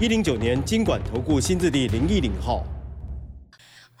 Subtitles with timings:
[0.00, 2.64] 一零九年经管投顾新字第零一零号。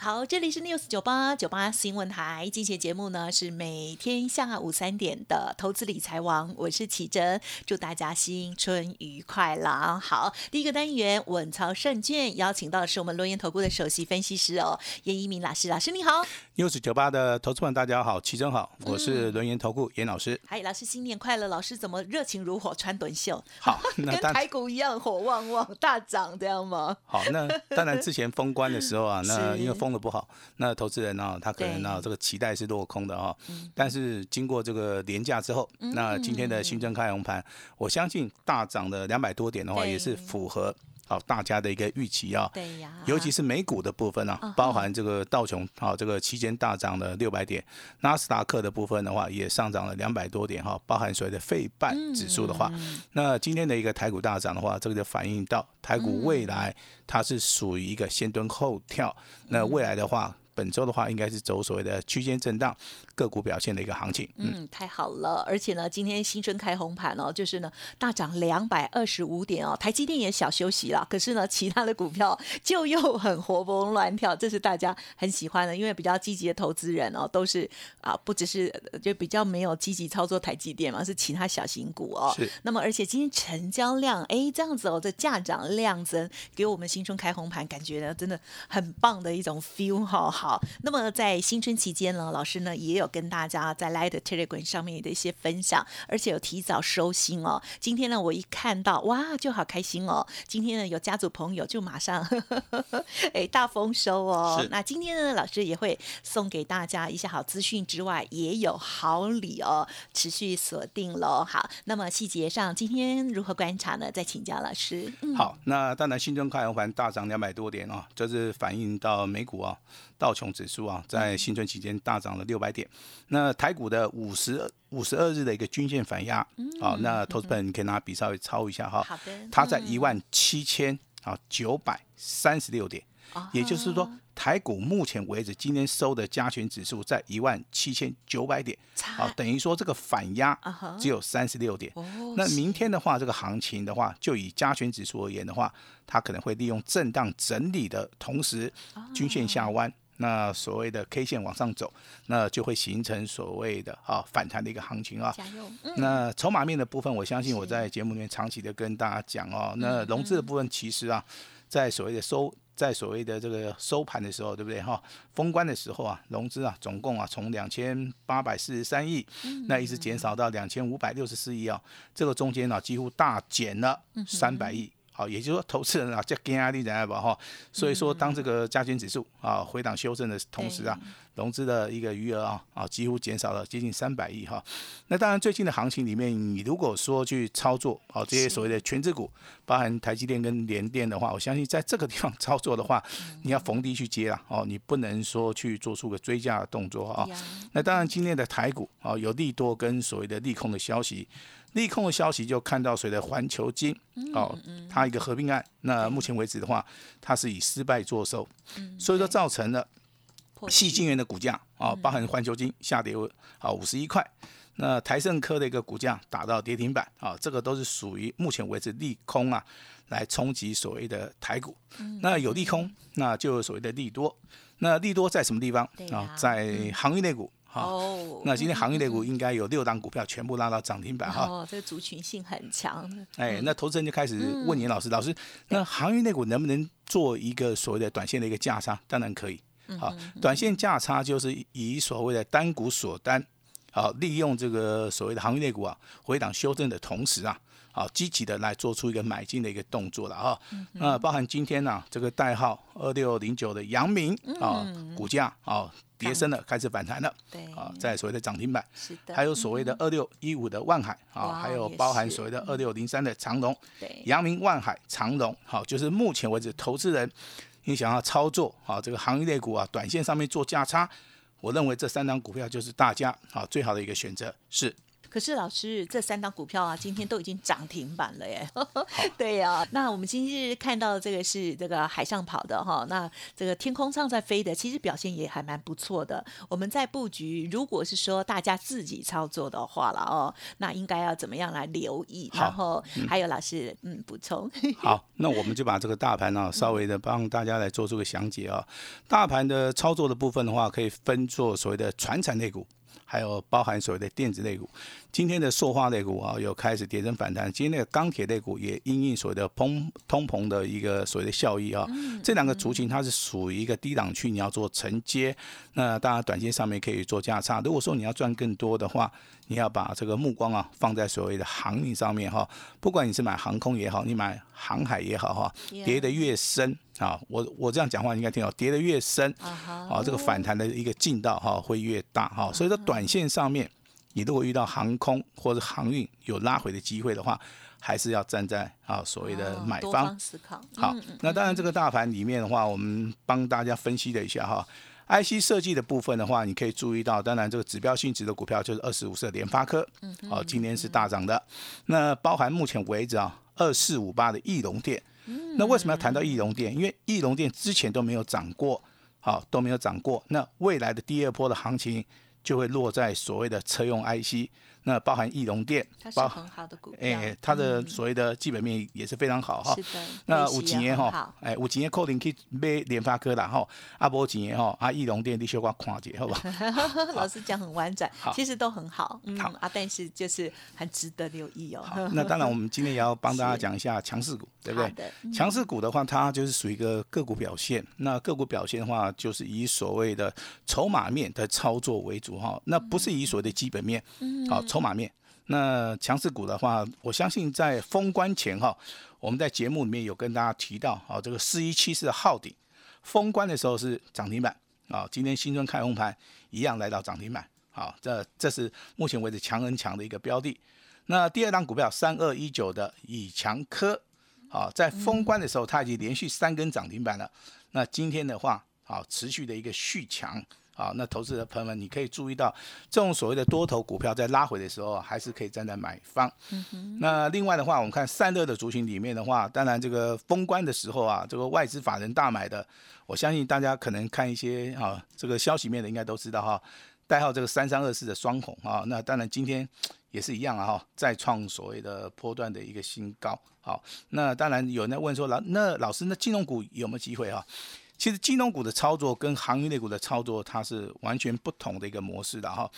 [0.02, 10.00] 好，这里是 News 九八九八新闻台，今天节目呢是每天下午三点的投资理财王，我是启珍，祝大家新春愉快啦！
[10.02, 16.26] 好，第一个单元稳操胜券，邀请到的是我们罗源投顾的首席分析师哦，严一鸣老师，老师你好。
[16.56, 20.40] news 九八的投资们大家好，启真好，我是轮研投顾严老师。
[20.48, 21.46] 嗨，老师新年快乐！
[21.46, 23.40] 老师怎么热情如火，穿短袖？
[23.60, 26.96] 好， 那跟当台股一样火旺旺大涨，这样吗？
[27.06, 32.02] 好，那当然之前封关的时候啊， 那因为封的不好，那投资人呢、他可能呢、对。
[32.02, 33.34] 这个期待是落空的啊、
[33.74, 37.44] 但是经过这个廉价之后，那今天的新增开红盘，
[37.78, 40.74] 我相信大涨的两百多点的话，也是符合
[41.12, 42.50] 好大家的一个预期啊。
[42.54, 47.62] 对呀，尤其是美股的部分啊包含这个道琼啊，这个期间大涨了六百点，
[48.00, 56.74] 纳斯达克的部分的话也上涨了两百多点哈，包含所谓的费半指数的话，嗯那今天的一个台股大涨的话，这个就反映到台股未来
[57.06, 59.14] 它是属于一个先蹲后跳，
[59.48, 60.34] 那未来的话。
[60.62, 62.76] 本周的话，应该是走所谓的区间震荡，
[63.16, 64.28] 个股表现的一个行情。
[64.36, 77.68] 嗯，嗯，太好了，而且呢，今天新春开红盘哦，就是呢大涨两百二十五点哦，台积电也小休息了，可是呢，其他的股票就又很活蹦乱跳，这是大家很喜欢的，因为比较积极的投资人哦，都是
[78.00, 82.32] 啊，不只是呃就比较没有积极操作台积电嘛，是其他小型股哦。
[82.36, 90.51] 是那么而且今天成交量哎这样子哦，这价涨量增，给我们新春开红盘感觉呢真的很棒的一种 feel 哈、好，
[90.82, 97.60] 那么在新春期间呢，老师呢也有跟大家在 Light Telegram 上面的一些分享，而且有提早收心哦。
[97.78, 100.26] 今天呢，我一看到哇，就好开心哦。
[100.46, 102.26] 今天呢，有家族朋友就马上
[103.34, 104.66] 哎大丰收哦。
[104.70, 111.44] 那今天呢，老师也会送给大家一些好资讯之外，也有好礼哦，持续锁定喽。
[111.44, 114.10] 好，那么细节上今天如何观察呢？
[114.10, 115.12] 再请教老师。
[115.22, 119.76] 嗯，好，那当然新春开红盘大涨两百多点啊，这是反映到美股啊，
[120.22, 122.88] 道琼指数啊，在新春期间大涨了六百点。
[123.28, 126.46] 那台股的五十五十二日的一个均线反压，
[126.80, 129.92] 好，那投资本你可以拿笔稍微抄一下哈，好的，它在嗯。
[129.92, 133.02] 一万七千啊九百三十六点，
[133.52, 140.58] 也就是说，台股目前为止今天收的加权指数在一万七千九百点，好，差等于说这个反压
[140.98, 141.92] 只有三十六点。
[141.94, 145.72] 哦，那明天的话，这个行情的话，就以加权指数而言的话，
[146.06, 148.72] 它可能会利用震荡整理的同时，
[149.14, 151.92] 均线下弯，那所谓的 K 线往上走，
[152.26, 155.34] 那就会形成所谓的啊反弹的一个行情啊。
[155.82, 159.74] 嗯，那筹码面的部分，我相信我在节目里面长期的跟大家讲哦。
[159.78, 161.22] 那融资的部分，其实啊，
[161.68, 165.02] 在所谓的收，在所谓的这个收盘的时候，对不对哈？
[165.34, 169.26] 封关的时候啊，融资啊，总共啊从两千八百四十三亿，
[169.66, 171.80] 那一直减少到两千五百六十四亿啊，
[172.14, 174.88] 这个中间呢、几乎大减了三百亿。
[175.12, 177.38] 好，也就是说，投资人啊，这跟压力在吧哈，
[177.70, 180.98] 所以说，当这个加权指数啊回档修正的同时啊，
[181.34, 184.64] 融资的一个余额啊啊几乎减少了接近三百亿哈。
[185.08, 189.30] 那当然，最近的行情里面，你如果说去操作啊这些所谓的全指股，
[189.66, 193.02] 包含台积电跟联电的话，我相信在这个地方操作的话，
[193.42, 197.28] 你要逢低去接啦哦，你不能说去做出个追加的动作啊。
[197.72, 201.28] 那当然，今天的台股啊有利多跟所谓的利空的消息。
[201.72, 203.98] 利空的消息就看到谁的环球金
[204.34, 204.56] 哦，
[204.90, 206.84] 它一个合并案，那目前为止的话，
[207.20, 208.46] 它是以失败作收，
[208.98, 209.86] 所以说造成了
[210.68, 213.14] 细晶元的股价啊，包含环球金下跌
[213.58, 214.22] 啊五十一块，
[214.76, 219.64] 那台盛科的一个股价打到跌停板啊，这个都是属于目前为止利空啊，
[220.08, 221.76] 来冲击所谓的台股。
[222.20, 224.36] 那有利空，那就有所谓的利多。
[224.78, 226.34] 那利多在什么地方啊？
[226.36, 227.50] 在航运类股。
[227.74, 231.46] 好，哦，那今天航运类股应该有六档股票全部拉到涨停板哈。
[231.46, 235.34] 哦，这个族群性很强，哎，那投资人就开始问严老师，老师，
[235.68, 239.00] 那航运类股能不能做一个所谓的短线的一个价差？
[239.08, 239.58] 当然可以。
[239.98, 243.42] 好，短线价差就是以所谓的单股锁单，
[243.90, 247.58] 好，利用这个所谓的行业类股啊回档修正的同时啊，
[247.90, 250.60] 好积极的来做出一个买进的一个动作了哈。
[250.92, 254.86] 那包含今天呢这个代号二六零九的阳明啊，
[255.16, 255.90] 股价啊
[256.22, 257.34] 跌升了，开始反弹了。
[257.50, 263.76] 对啊，在所谓的涨停板，是的，还有所谓的二六一五的万海啊，还有包含所谓的二六零三的长龙。
[263.98, 267.28] 对，阳明、万海、长龙，好，就是目前为止投资人
[267.84, 271.08] 你想要操作啊这个行业类股啊，短线上面做价差，
[271.60, 274.54] 我认为这三档股票就是大家啊最好的一个选择。
[274.70, 274.94] 是，
[275.32, 278.68] 可是老师，这三档股票啊，今天都已经涨停板了耶。
[279.38, 286.44] 对呀、那我们今日看到这个是这个海上跑的哈，那这个天空上在飞的，其实表现也还蛮不错的。
[286.68, 292.50] 我们在布局，如果是说大家自己操作的话了哦，那应该要怎么样来留意？
[292.52, 294.70] 然后还有老师嗯补充，
[295.00, 298.86] 好，那我们就把这个大盘呢、稍微的帮大家来做出个详解啊。
[299.26, 302.86] 大盘的操作的部分的话，可以分做所谓的传产类股。
[303.24, 304.88] 还有包含所谓的电子类股，
[305.30, 312.06] 今天的塑化类股啊有开始跌升反弹，今天那个钢铁类股也因应所谓的通通膨的一个所谓的效益啊，
[312.42, 315.56] 这两个族群它是属于一个低档区，你要做承接，
[315.94, 317.80] 那当然短线上面可以做价差。
[317.84, 319.32] 如果说你要赚更多的话，
[319.72, 322.68] 你要把这个目光啊放在所谓的航运上面哈，
[323.00, 325.74] 不管你是买航空也好，你买航海也好哈
[326.04, 333.90] 跌得越深啊，我我这样讲话你应该听到，跌得越深啊这个反弹的一个劲道哈会越大哈，所以说短线上面，
[334.34, 337.58] 你如果遇到航空或者航运有拉回的机会的话，
[337.98, 340.38] 还是要站在啊所谓的哦买方。
[340.38, 344.86] 思考，好那当然这个大盘里面的话，我们帮大家分析了一下哈。
[345.32, 351.62] IC 设计的部分的话，你可以注意到，当然这个指标性质的股票就是二十五色联发科，嗯哦、今天是大涨的。
[352.06, 356.94] 那包含目前为止啊，二四五八的翼龙店，嗯那为什么要谈到翼龙店？
[356.94, 359.02] 因为翼龙店之前都没有涨过，
[359.40, 360.44] 好都没有涨过。
[360.48, 362.22] 那未来的第二波的行情
[362.62, 364.68] 就会落在所谓的车用 IC，
[365.04, 369.94] 那包含翼龙店它，是很好的股票，哎、它的所谓的基本面也是非常好哈。
[369.94, 373.86] 是的，那利息有钱的吼也很好，哎，有钱的可能去买联发科啦哈，
[374.18, 376.62] 阿波几年哈，啊翼龙店你小可看解好不 好？
[377.34, 382.02] 老师讲很婉转好，其实都很好，嗯好啊，但是就是很值得留意哦。
[382.02, 385.10] 好，那当然我们今天也要帮大家讲一下强势股，对不对？
[385.12, 388.04] 的，强势股的话，它就是属于一个个股表现。
[388.16, 390.52] 那个股表现的话，就是以所谓的
[390.86, 394.22] 筹码面的操作为主哈，那不是以所谓的基本面，
[394.68, 395.30] 好，筹码面。
[395.66, 398.96] 那强势股的话，我相信在封关前哈，
[399.38, 402.74] 我们在节目里面有跟大家提到，好，这个四一七四的号顶
[403.22, 404.76] 封关的时候是涨停板，
[405.08, 406.36] 啊，今天新春开红盘
[406.70, 410.76] 一样来到涨停板，好，这这是目前为止强人强的一个标的。
[411.26, 414.20] 那第二档股票三二一九的以强科，
[414.72, 417.48] 好，在封关的时候它已经连续三根涨停板了。
[417.90, 420.64] 那今天的话，好，持续的一个续强。
[420.94, 422.74] 好，那投资的朋友们，你可以注意到，
[423.10, 426.50] 这种所谓的多头股票在拉回的时候，还是可以站在买方。
[427.18, 432.86] 那另外的话，我们看散热的族群里面的话，当然这个封关的时候啊，这个外资法人大买的，
[433.26, 436.82] 我相信大家可能看一些啊这个消息面的，应该都知道哈。
[437.26, 439.86] 代号这个三三二四的双红啊，那当然今天
[440.32, 443.56] 也是一样啊哈，再创所谓的波段的一个新高。
[443.80, 447.64] 好，那当然有人在问说老那老师那金融股有没有机会哈？
[448.16, 452.88] 其实金融股的操作跟航运类股的操作，它是完全不同的一个模式的哈。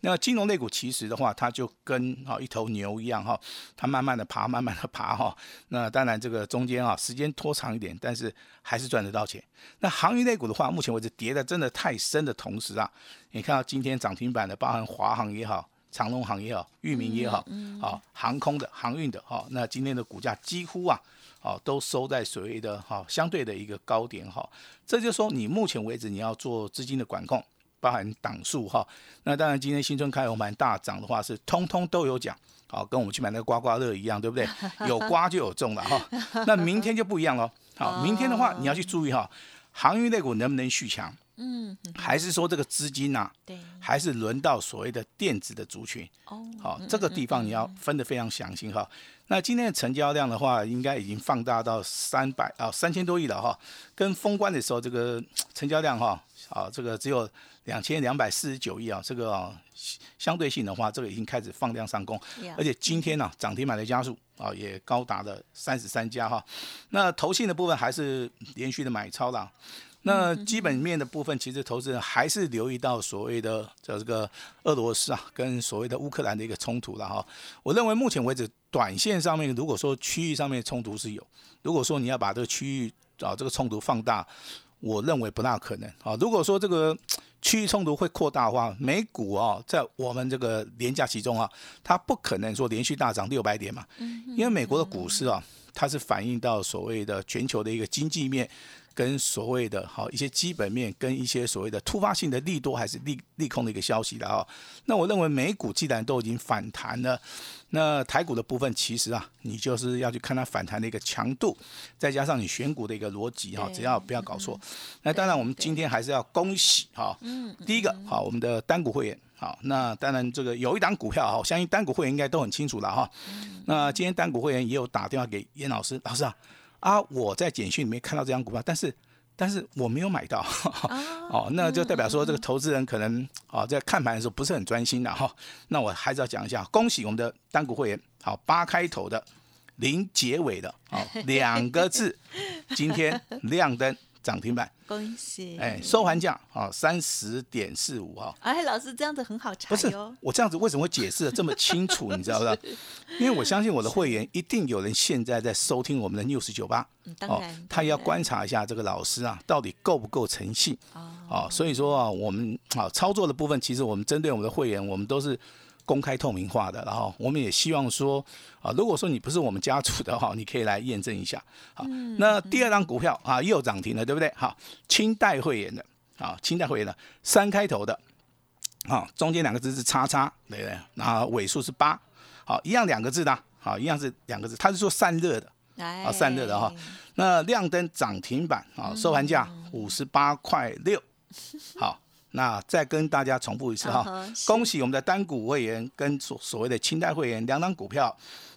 [0.00, 3.40] 那金融类股其实的话，它就跟哈一头牛一样哈，
[3.74, 5.34] 它慢慢的爬， 慢慢的爬哈。
[5.68, 8.30] 那当然这个中间啊时间拖长一点，但是
[8.60, 9.42] 还是赚得到钱。
[9.78, 12.90] 那航运类股的话，目前为止跌的真的太深的同时啊，
[13.30, 15.66] 你看到今天涨停板的，包含华航也好。
[15.94, 17.46] 长隆行也好，域名也好，
[17.80, 21.00] 好、航空的、航运的，好、那今天的股价几乎啊，
[21.38, 24.44] 好、都收在所谓的哈、相对的一个高点哈、
[24.84, 27.40] 这就是说你目前为止你要做资金的管控，
[27.78, 28.84] 包含档数哈、
[29.22, 34.48] 那当然今天新春开红盘大涨的话是通通都有奖，好、跟我们去买那个刮刮乐一样，对不对？
[34.88, 36.04] 有刮就有中了哈、
[36.44, 39.30] 那明天就不一样了，好、 明天的话你要去注意哈、
[39.70, 46.08] 航运类股能不能续强，嗯，还是说这个资金呐、对，还是轮到所谓的电子的族群。
[46.26, 48.88] 哦，好，这个地方你要分得非常详细哈。
[49.26, 53.58] 那今天的成交量的话，应该已经放大到三百啊三千多亿了哈。
[53.94, 55.22] 跟封关的时候这个
[55.54, 57.28] 成交量哈，啊这个只有
[57.64, 59.60] 两千两百四十九亿啊，这个啊
[60.18, 62.20] 相对性的话，这个已经开始放量上攻
[62.56, 66.44] 而且今天呢、涨停板的家数啊也高达了三十三家哈。
[66.90, 69.50] 那投信的部分还是连续的买超啦。
[70.06, 74.30] 那基本面的部分，其实投资人还是留意到所谓的叫这个
[74.64, 77.26] 俄罗斯啊，跟所谓的乌克兰的一个冲突了哈。
[77.62, 81.26] 我认为目前为止，短线上面如果说区域上面冲突是有，
[81.62, 84.26] 如果说你要把这个区域啊这个冲突放大，
[84.80, 86.14] 我认为不大可能啊。
[86.20, 86.94] 如果说这个
[87.40, 91.50] 区域冲突会扩大的话，美股啊，在我们这个廉价其中啊，
[91.82, 93.86] 它不可能说连续大涨六百点嘛，
[94.36, 95.42] 因为美国的股市啊，
[95.72, 98.46] 它是反映到所谓的全球的一个经济面。
[98.94, 104.46] 跟所谓的好一些基本面，跟一些所谓的突发性的利多还是利利空的一个消息的哈。
[104.84, 107.20] 那我认为美股既然都已经反弹了，
[107.70, 111.56] 那台股的部分其实啊，你就是要去看它反弹的一个强度，
[111.98, 114.58] 再加上你选股的一个逻辑哈，只要不要搞错。
[115.02, 123.10] 那当然我们今天还是要恭喜哈，嗯第一个好我们的单股会员好，那当然这个有一档股票哈，我相信单股会员应该都很清楚了哈。
[123.66, 126.34] 那今天单股会员也有打电话给严老师，老师啊。
[126.84, 128.94] 啊，我在简讯里面看到这张股票，但是
[129.34, 130.44] 但是我没有买到，
[131.32, 135.34] 哦，那就代表说这个投资人可能啊在看盘的时候不是很专心的哈。
[135.68, 139.24] 那我还是要讲一下，恭喜我们的单股会员，好八开头的
[139.76, 142.18] 零结尾的，好两个字，
[142.76, 143.96] 今天亮灯。
[144.24, 145.58] 涨停板，恭喜！
[145.60, 148.34] 哎，收盘价啊，三十点四五哈。
[148.40, 152.10] 哎，老师这样子很好查不是，我这样子为什么会解释的这么清楚？
[152.16, 152.56] 你知道不知道？
[153.20, 156.88] 因为我相信我的会员一定有人现在在收听我们的 news 酒吧。
[157.18, 160.76] 当然，他也要观察一下这个老师啊，到底够不够诚信。
[161.28, 165.38] 哦，所以说啊，我们啊操作的部分，其实我们针对我们的会员，我们都是。
[165.84, 168.24] 公开透明化的，然后我们也希望说，
[168.62, 171.42] 啊，如果说你不是我们家族的话， 你可以来验证一下。
[171.74, 171.84] 好，
[172.18, 174.32] 那第二张股票啊，又涨停了，对不对？
[174.34, 174.56] 好，
[174.88, 175.84] 清代会员的，
[176.18, 177.98] 啊，清代会员的三开头的，
[178.88, 180.78] 啊，中间两个字是叉叉，对不对？
[180.94, 182.00] 然后尾数是八，
[182.44, 186.72] 好，一样两个字的，好，一样是两个字，它是做散热的，啊，散热的哈。
[187.16, 191.02] 那亮灯涨停板，啊，收盘价五十八块六，
[191.78, 192.00] 好。
[192.36, 194.04] 那再跟大家重复一次哈，
[194.44, 198.14] 恭喜我们的单股会员跟所所谓的清代会员两档股票，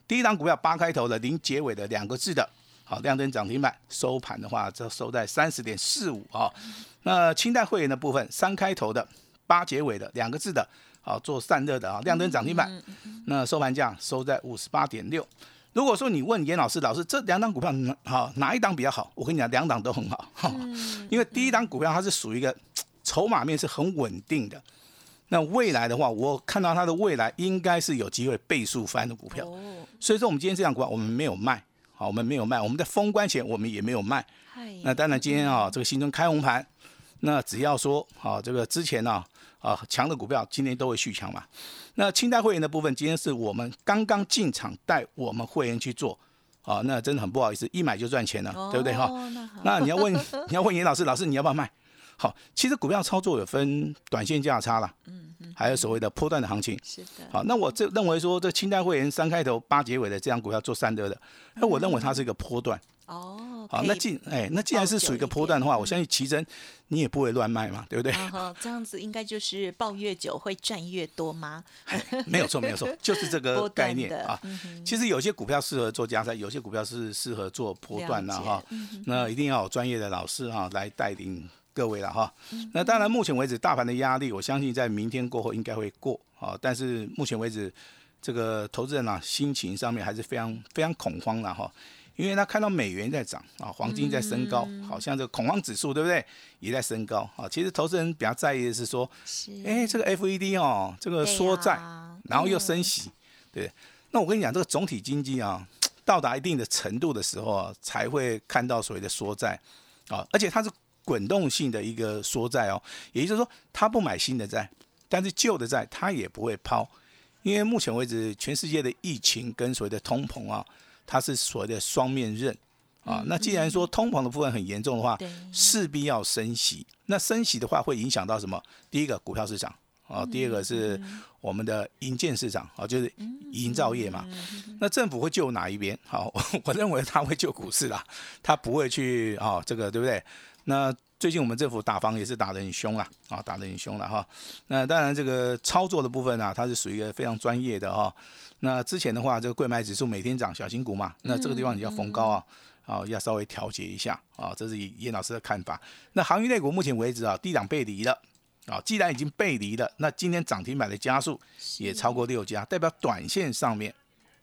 [0.07, 2.47] 第一档股票八开头的零结尾的两个字的，
[2.83, 6.51] 好亮灯涨停板，收盘的话就收在三十点四五啊。
[7.03, 9.07] 那清代会员的部分三开头的
[9.45, 10.67] 八结尾的两个字的，
[11.01, 12.67] 好做散热的啊，亮灯涨停板，
[13.27, 15.23] 那收盘价收在五十八点六。
[15.73, 17.71] 如果说你问严老师，老师这两档股票
[18.03, 19.11] 好哪一档比较好？
[19.13, 20.25] 我跟你讲，两档都很好，
[21.11, 22.55] 因为第一档股票它是属于一个。
[23.07, 24.61] 筹码面是很稳定的，
[25.29, 29.47] 那未来的话，我看到它的未来应该是有机会倍数翻的股票。
[29.97, 31.63] 所以说，我们今天这样股票我们没有卖，
[31.95, 34.25] 好，我们没有卖，我们在封关前我们也没有卖。
[34.83, 36.65] 那当然，今天啊，这个新春开红盘，
[37.21, 39.23] 那只要说啊，这个之前呢
[39.59, 41.41] 啊强的股票今天都会续强嘛。
[41.95, 46.19] 那清代会员的部分，今天是我们刚刚进场带我们会员去做，
[46.63, 49.09] 啊，那真的很不好意思，一买就赚钱了，对不对哈？
[49.63, 50.13] 那你要问
[50.49, 51.71] 你要问严老师，老师你要不要卖？
[52.19, 57.07] 好，其实股票操作有分短线价差啦，嗯嗯，还有所谓的波段的行情，是的。
[57.31, 61.15] 好，那我这认为说，这清代会员三开头八结尾的这样股票做三德的，
[61.55, 62.79] 那我认为它是一个波段。
[63.05, 66.45] 哦，好，那既哎，那既然是属于一个波段的话，我相信奇珍
[66.87, 68.11] 你也不会乱卖嘛，对不对？
[68.59, 71.63] 这样子应该就是抱越久会赚越多吗？
[72.25, 74.37] 没有错，没有错，就是这个概念啊。
[74.83, 78.61] 其实有些股票适合做加仓，有些股票是适合做波段的哈。
[79.05, 81.47] 那一定要有专业的老师哈来带领。
[81.77, 82.33] 各位了哈，
[82.73, 86.57] 那当然，目前为止大盘的压力，我相信在明天过后应该会过啊。
[86.59, 87.71] 但是目前为止，
[88.19, 91.71] 这个投资人啊，心情上面还是非常非常恐慌了哈，
[92.15, 96.25] 因为他看到美元在涨啊，黄金在升高，好像这个恐慌指数对不对，
[96.59, 97.47] 也在升高啊。
[97.47, 99.07] 其实投资人比较在意的是说，
[99.63, 101.79] 哎，这个 FED 哦，这个缩债，
[102.23, 103.11] 然后又升息，
[103.51, 103.71] 对。
[104.09, 105.63] 那我跟你讲，这个总体经济啊，
[106.03, 109.59] 到达一定的程度的时候啊，才会看到所谓的缩债
[110.07, 110.71] 啊，而且它是。
[111.07, 112.83] 滚动性的一个缩债哦，
[113.13, 114.69] 也就是说，他不买新的债，
[115.07, 116.85] 但是旧的债他也不会抛，
[117.43, 120.65] 因为目前为止，全世界的疫情跟所谓的通膨啊，
[121.05, 122.53] 它是所谓的双面刃
[123.05, 123.23] 啊。
[123.27, 125.17] 那既然说通膨的部分很严重的话，
[125.53, 126.85] 势必要升息。
[127.05, 128.61] 那升息的话，会影响到什么？
[128.91, 129.73] 第一个股票市场
[130.09, 131.01] 啊，第二个是
[131.39, 133.09] 我们的营建市场啊，就是
[133.53, 134.25] 营造业嘛。
[134.81, 135.97] 那政府会救哪一边？
[136.05, 136.29] 好，
[136.65, 138.03] 我认为他会救股市啦，
[138.43, 140.21] 他不会去啊，这个对不对？
[140.69, 144.27] 那最近我们政府打房也是打得很凶了啊，打得很凶了哈。
[144.67, 148.13] 那当然这个操作的部分啊，它是属于一个非常专业的哈。
[148.59, 152.43] 那之前的话，这个贵买指数每天涨，小型股嘛，那这个地方你要逢高啊，
[152.85, 155.81] 啊要稍微调节一下啊，这是严老师的看法。
[156.11, 158.11] 那行业类股目前为止啊，低档背离了
[158.65, 161.39] 啊，既然已经背离了，那今天涨停板的加速
[161.77, 163.91] 也超过六家，代表短线上面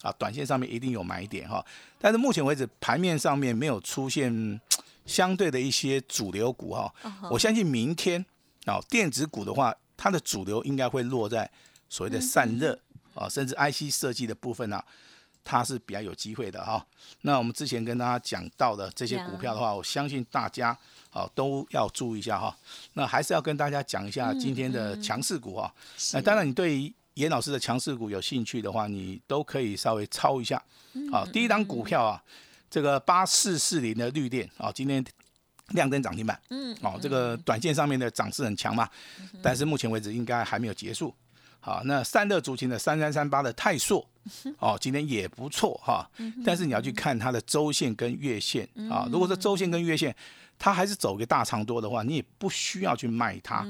[0.01, 1.63] 啊，短线上面一定有买点哈。
[2.01, 4.59] 但是目前为止盘面上面没有出现。
[5.07, 6.93] 相对的一些主流股哈，
[7.31, 8.25] 我相信明天
[8.67, 11.51] 啊，电子股的话，它的主流应该会落在
[11.89, 12.79] 所谓的散热
[13.15, 14.85] 啊，甚至 IC 设计的部分啊。
[15.47, 16.83] 它是比较有机会的哈。
[17.21, 20.75] 那我们之前跟大家讲到的这些股票的话，我相信大家
[21.11, 22.57] 啊都要注意一下哈。
[22.95, 25.71] 那还是要跟大家讲一下今天的强势股啊。
[26.15, 30.57] 那当然，你对于严老师的强势股有兴趣的话，你都可以稍微抄一下。
[31.13, 32.25] 好，第一档股票啊，
[32.75, 35.05] 这个八四四零的绿电啊，今天
[35.75, 36.37] 亮灯涨停板。
[36.51, 38.89] 嗯，哦，这个短线上面的涨势很强嘛，
[39.41, 41.15] 但是目前为止应该还没有结束。
[41.61, 44.05] 好，那散热族群的三三三八的泰硕，
[44.59, 46.05] 哦，今天也不错哈。
[46.45, 49.09] 但是你要去看它的周线跟月线啊。
[49.09, 50.13] 如果说周线跟月线
[50.59, 53.65] 它还是走个大长多的话，你也不需要去卖它。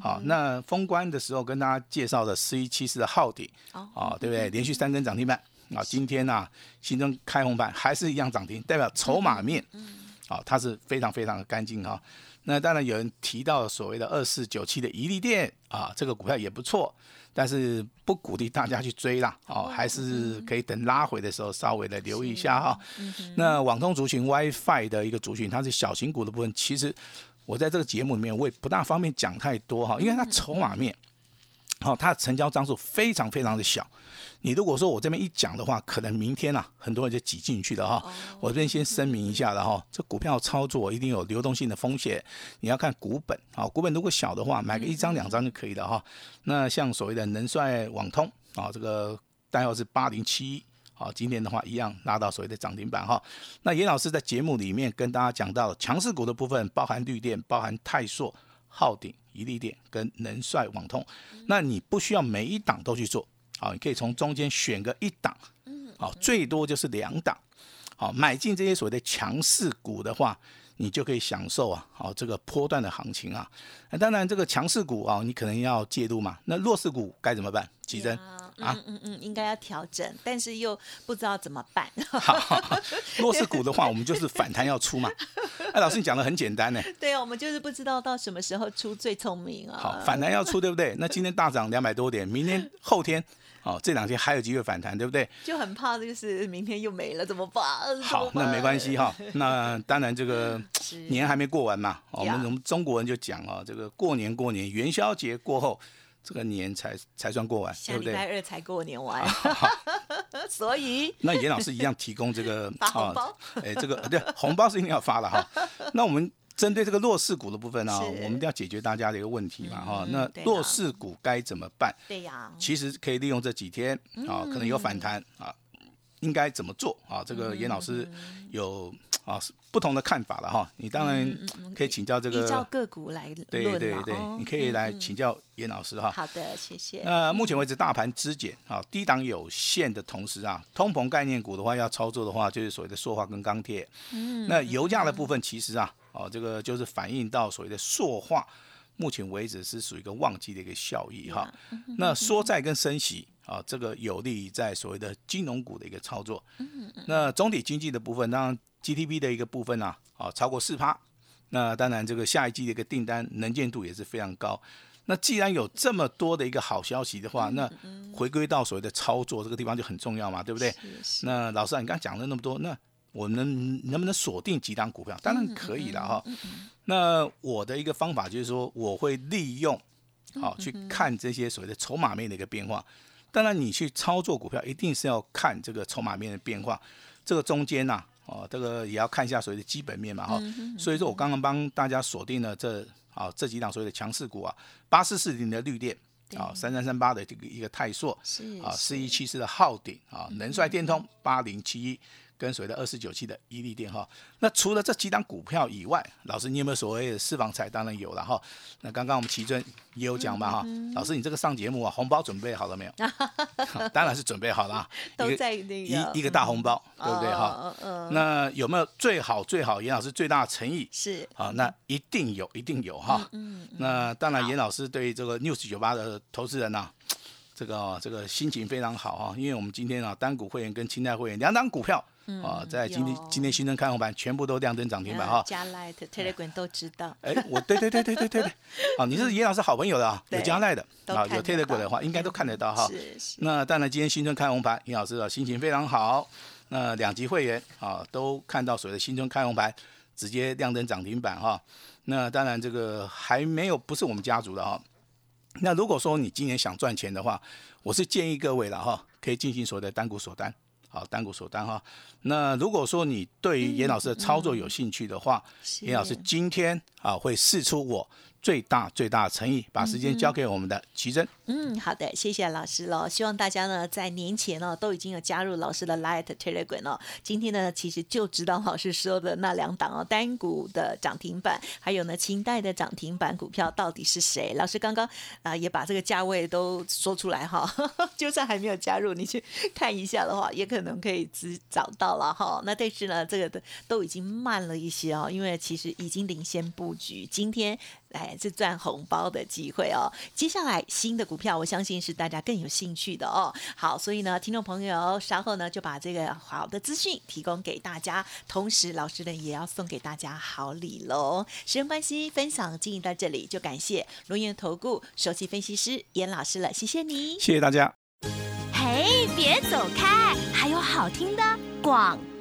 [0.00, 4.48] 好，那封关的时候跟大家介绍的四一七四的浩鼎，啊，对不对？
[4.50, 5.42] 连续三根涨停板
[5.74, 6.46] 啊，今天呢，
[6.80, 9.64] 新增开红盘还是一样涨停，代表筹码面，
[10.28, 12.00] 啊，它是非常非常的干净哈。
[12.44, 16.94] 那当然有人提到所谓的二四九七的宜利店啊，这个股票也不错。
[17.38, 22.78] 但是不鼓励大家去追啦，哦，还是可以等拉回的时候稍微的留意一下哈。
[23.34, 26.94] 那网通族群 WiFi 的一个族群，它是小型股的部分，其实
[27.44, 30.96] 我在这个节目里面我也不大方便讲太多哈，因为它筹码面，
[31.80, 33.86] 好，它的成交张数非常非常的小。
[34.40, 38.12] 你如果说我这边一讲的话，可能明天啊，很多人就挤进去了哈。
[38.40, 42.22] 我这边先声明一下了哈，这股票操作一定有流动性的风险，
[42.60, 46.02] 你要看股本啊，股本如果小的话，买个一张两张就可以了哈。
[46.44, 49.18] 那像所谓的能帅网通啊，这个
[49.50, 50.64] 代号是八零七一，
[50.94, 53.20] 好，今天的话一样拉到所谓的涨停板哈。
[53.62, 58.34] 那严老师在节目里面跟大家讲到强势股的部分，包含绿电、包含泰硕、
[58.78, 61.02] 浩鼎、一利电跟能帅网通，
[61.46, 63.26] 那你不需要每一档都去做。
[63.58, 65.34] 好，你可以从中间选个一档，
[65.98, 67.34] 好，最多就是两档，
[67.96, 70.38] 好，买进这些所谓的强势股的话，
[70.78, 73.48] 你就可以享受啊，好这个波段的行情啊。
[73.90, 76.38] 那当然，这个强势股啊，你可能要介入嘛。
[76.44, 77.68] 那弱势股该怎么办？
[77.86, 81.88] 急增啊，嗯嗯嗯，应该要调整，但是又不知道怎么办。
[83.18, 85.08] 弱势股的话，我们就是反弹要出嘛。
[85.72, 86.82] 哎，老师你讲的很简单呢。
[86.98, 89.78] 对啊，我们就是不知道到什么时候出最聪明啊。
[89.78, 90.96] 好，反弹要出，对不对？
[90.98, 93.22] 那今天大涨两百多点，明天后天。
[93.66, 95.28] 哦，这两天还有机会反弹，对不对？
[95.42, 97.64] 就很怕，就是明天又没了，怎么办？
[98.00, 99.12] 好，那没关系哈。
[99.34, 100.60] 那当然，这个
[101.08, 101.98] 年还没过完嘛。
[102.12, 105.80] 我们我们中国人就讲哦，这个过年过年，元宵节过后，
[106.22, 108.12] 这个年才才算过完，对不对？
[108.12, 109.28] 礼拜二才过年完，
[110.48, 113.36] 所以 那严老师一样提供这个发红包。
[113.64, 115.44] 哎，这个对，红包是一定要发的哈。
[115.92, 116.30] 那我们。
[116.56, 121.94] 针对这个弱势股的部分呢，我们一定要解决大家的一个问题嘛，哈，那弱势股该怎么办？
[122.08, 123.94] 对呀，其实可以利用这几天
[124.26, 125.54] 啊，可能有反弹啊，
[126.20, 127.22] 应该怎么做啊？
[127.22, 128.10] 这个严老师
[128.50, 128.90] 有
[129.26, 129.38] 啊
[129.70, 130.66] 不同的看法了哈。
[130.78, 131.38] 你当然
[131.74, 136.10] 可以请教这个依照个股来对对对，你可以来请教严老师哈。
[136.10, 137.02] 好的，谢谢。
[137.04, 143.86] 那目前为止大盘资减啊，低档有限的同时啊，通膨概念股的话要操作的话，就是所谓的塑化跟钢铁。
[144.12, 145.94] 嗯，那油价的部分其实啊。
[146.16, 148.46] 哦，这个就是反映到所谓的塑化，
[148.96, 151.52] 目前为止是属于一个旺季的一个效益哈。
[151.98, 156.42] 那缩债跟升息啊，这个有利于在所谓的金融股的一个操作。
[157.06, 160.98] 那总体经济的部分，当然 GDP 的一个部分呢，啊超过四趴。
[161.50, 164.60] 那当然这个下一季的一个订单能见度也是非常高。
[165.08, 167.70] 那既然有这么多的一个好消息的话，那
[168.12, 170.74] 回归到所谓的操作这个地方就很重要嘛，对不对？
[171.22, 172.76] 那老师啊，你刚刚讲了那么多，那
[173.16, 175.18] 我们能不能锁定几档股票？
[175.22, 176.22] 当然可以了哈。
[176.84, 179.80] 那我的一个方法就是说，我会利用
[180.40, 182.84] 好去看这些所谓的筹码面的一个变化。
[183.32, 186.80] 当然，你去操作股票一定是要看这个筹码面的变化。
[187.24, 190.40] 这个中间呐，哦，这个也要看一下所谓的基本面嘛哈。
[190.78, 194.54] 所以说我刚刚帮大家锁定了这啊这几档所谓的强势股啊，
[194.88, 195.96] 八四四零的绿电
[196.36, 198.16] 啊，三三三八的这个一个泰硕
[198.62, 201.98] 啊，四一七四的浩鼎啊，能帅电通八零七一。
[202.38, 204.08] 跟随的二四九七的伊利电哈，
[204.40, 207.68] 那除了这几档股票以外，老师你有没有所谓的私房菜？
[207.68, 208.40] 当然有了哈。
[208.82, 209.62] 那刚刚我们奇尊
[209.94, 212.92] 也有讲嘛哈，老师你这个上节目啊，红包准备好了没有？
[213.92, 217.74] 当然是准备好了， 都在那个一一个大红包，对不对哈？
[218.10, 220.88] 那有没有最好最好严老师最大的诚意？
[220.92, 223.28] 是啊，那一定有，一定有哈。
[223.78, 226.90] 那当然严老师对这个 news 九八的投资人呐。
[227.58, 232.04] 这个这个心情非常好啊，因为我们今天啊单股会员跟清代会员两档股票
[232.42, 235.42] 啊，在今天今天新增开红盘，全部都亮灯涨停板哈。
[235.46, 237.16] 加 Light Telegram 都知道。
[237.20, 238.52] 哎，我对对对对对对对，
[238.98, 242.86] 啊，你是严老师好朋友的啊，有加 Light 的啊，有 Telegram 的话，应该都看得到哈。
[242.88, 243.36] 是是。
[243.38, 246.28] 那当然今天新春开红盘，严老师的心情非常好。
[246.68, 249.72] 那两级会员啊，都看到所谓的新春开红盘，
[250.16, 251.60] 直接亮灯涨停板哈。
[252.06, 254.80] 那当然这个还没有不是我们家族的哈。
[255.60, 257.40] 那如果说你今年想赚钱的话，
[257.82, 260.52] 我是建议各位了哈，可以进行所谓的单股锁单，
[260.98, 261.82] 好单股锁单哈。
[262.22, 265.42] 那如果说你对于严老师的操作有兴趣的话，
[265.80, 268.08] 严老师今天啊会试出我。
[268.42, 271.26] 最大最大的诚意，把时间交给我们的奇珍。
[271.46, 273.08] 嗯，好的，谢谢老师喽。
[273.08, 277.00] 希望大家呢在年前呢都已经有加入老师的 Light Telegram 哦。
[277.22, 284.54] 今天呢其实就知道老师说的那两档哦，单股的涨停板，还有呢清代的涨停板股票到底是谁？
[284.54, 285.08] 老师刚刚
[285.42, 287.68] 啊也把这个价位都说出来哈。
[288.16, 289.42] 就算还没有加入，你去
[289.74, 292.60] 看一下的话，也可能可以只找到了哈。
[292.64, 297.26] 那但是呢，这个的都已经慢了一些哦，因为其实已经领先布局。
[297.26, 297.78] 今天。
[298.12, 300.10] 哎，是赚红包的机会哦！
[300.34, 303.52] 接下来新的股票，我相信是大家更有兴趣的哦。
[303.76, 311.44] 好，所以呢，听众朋友稍后呢就把这个好的资讯提供给大家，同时老师呢也要送给大家好礼喽。
[311.66, 317.94] 时间关系，分享进行到这里，就感谢龙岩投顾首席分析师严老师了，谢谢你，谢谢大家。
[318.72, 321.42] 嘿，别走开，还有好听的
[321.82, 322.35] 广告。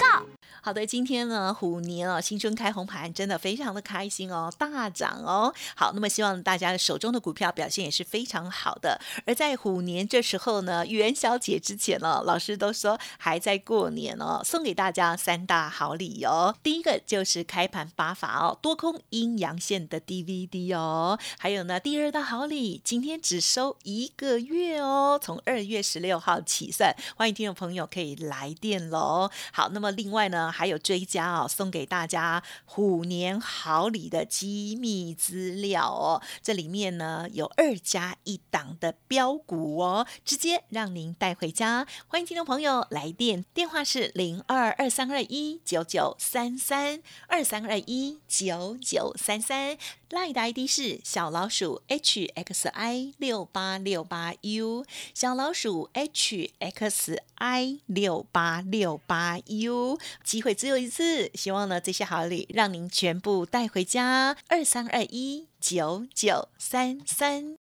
[0.65, 5.53] 好的，今天呢虎年哦，新春开红盘，真的非常的开心哦，大涨哦。
[5.75, 8.99] 好，那么希望大家手中的股票表现也是非常好的。
[9.27, 16.55] 而在虎年这时候呢，元宵节之前呢，老师都说还在过年哦，送给大家三大好礼哦。
[16.63, 21.19] 第一个就是开盘八法哦，多空阴阳线的 DVD 哦。
[21.37, 26.91] 还有呢，第二大好礼，今天只收一个月哦，从二月十六号起算。
[27.15, 29.29] 欢迎听众朋友可以来电喽。
[29.53, 30.51] 好，那么另外呢？
[30.55, 41.85] 还有追加哦，送给大家虎年好礼的机密资料哦，这里面呢有二加一档的标股哦，直接让您带回家。
[42.07, 49.77] 欢迎听众朋友来电，电话是零二二三二一九九三三二三二一九九三三。
[50.09, 64.37] Lie 的 ID 是小老鼠 H X I 六八六八 U，小老鼠 H X I 六八六八 U，机会只有一次，希望呢这些好礼让您全部带回家。
[64.47, 67.54] 二三二一九九三三。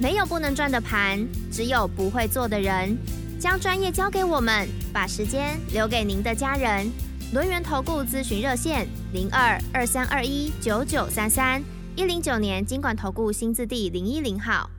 [0.00, 2.96] 没有不能赚的盘，只有不会做的人。
[3.38, 6.90] 将专业交给我们，把时间留给您的家人。
[7.34, 11.62] 轮源投顾咨询热线：零二二三二一九九三三
[11.96, 14.70] 一零九年经管投顾新字第零一零号。